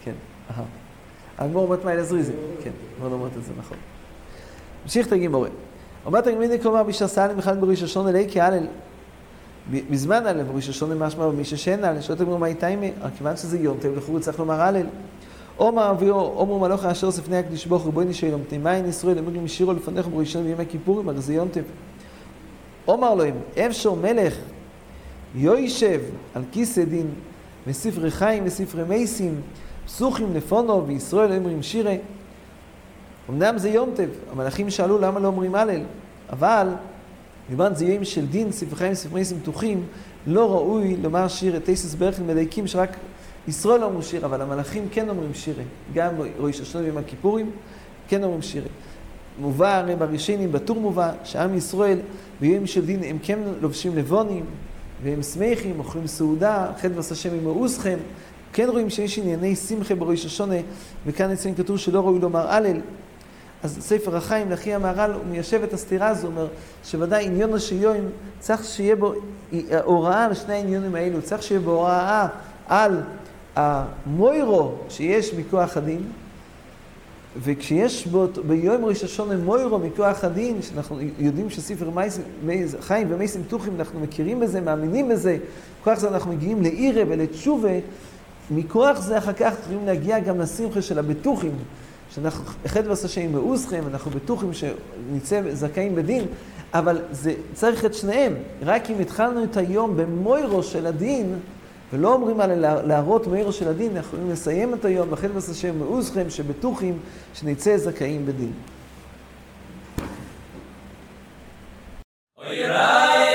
[0.05, 0.12] כן,
[0.50, 1.48] אהה.
[1.85, 2.33] מה אלעזרי זה,
[2.64, 2.70] כן,
[3.02, 3.76] לא אומרת את זה נכון.
[4.83, 5.50] המשיך את הגימורי.
[6.07, 8.66] אומרת הגמיני כלומר בישר סאלי בכלל בראש השון אלי כהלל.
[9.70, 13.59] בזמן הלל בראש השון משמע במי ששן הלל, שואלת הגמור מה איתה עמי, כיוון שזה
[13.59, 14.87] יונטב לכאורה צריך לומר הלל.
[15.57, 19.72] עומר אביו, עומר מלוך אשר ספני הקדיש ברוך הוא בואי נשאלום, תימיין ישראל, אמרו משירו
[19.72, 21.62] לפניך בראשון בימי כיפורים, הרי זה יונטב.
[22.85, 23.35] עומר להם,
[23.66, 24.37] אפשר מלך
[25.35, 26.00] יוישב
[26.35, 27.07] על כיסא דין
[27.66, 29.40] וספרי חיים וספרי מייסים,
[29.87, 31.98] פסוחים לפונו וישראל אומרים שירי.
[33.31, 35.81] אמנם זה יום טב, המלאכים שאלו למה לא אומרים הלל,
[36.31, 36.68] אבל
[37.50, 39.87] בזמן זה יום של דין, ספרי חיים וספרי מייסים פתוחים,
[40.26, 42.96] לא ראוי לומר שיר, תייסס ברכל מדייקים שרק
[43.48, 45.64] ישראל לא אומרים שיר, אבל המלאכים כן אומרים שירי.
[45.94, 47.50] גם ראש השנה ויום הכיפורים
[48.09, 48.68] כן אומרים שירי.
[49.40, 51.98] מובא הרי בראשינים, בטור מובא, שעם ישראל
[52.40, 54.44] ביום של דין הם כן לובשים לבונים,
[55.02, 57.98] והם שמחים, אוכלים סעודה, ועשה השם עמאוסכם.
[58.52, 60.54] כן רואים שיש ענייני שמחה בראש השונה,
[61.06, 62.80] וכאן אצלנו כתוב שלא ראוי לומר הלל.
[63.62, 66.46] אז ספר החיים, לאחי המהר"ל, הוא מיישב את הסתירה הזו, אומר
[66.85, 67.96] שוודאי עניון השיום,
[68.38, 69.12] צריך שיהיה בו
[69.85, 72.26] הוראה על שני העניונים האלו, צריך שיהיה בו הוראה
[72.68, 73.00] על
[73.56, 76.02] המוירו שיש מכוח הדין,
[77.42, 81.90] וכשיש בו, ביום ראש השונה מוירו מכוח הדין, שאנחנו יודעים שספר
[82.81, 85.38] חיים ומייסים פתוחים, אנחנו מכירים בזה, מאמינים בזה,
[85.81, 87.70] מכוח זה אנחנו מגיעים לעירה ולתשובה,
[88.51, 91.53] מכוח זה אחר כך צריכים להגיע גם לשמחה של הבטוחים,
[92.14, 96.25] שאנחנו, אחד ועשה שהם מאוסכם, אנחנו בטוחים שנצא זכאים בדין,
[96.75, 98.35] אבל זה צריך את שניהם.
[98.62, 101.35] רק אם התחלנו את היום במוירו של הדין,
[101.92, 105.79] ולא אומרים עליהם להראות מאיר של הדין, אנחנו יכולים לסיים את היום, ואחרי לבס השם
[105.79, 106.99] מעוזכם שבטוחים
[107.35, 108.53] שנצא זכאים בדין.
[112.38, 113.25] אוי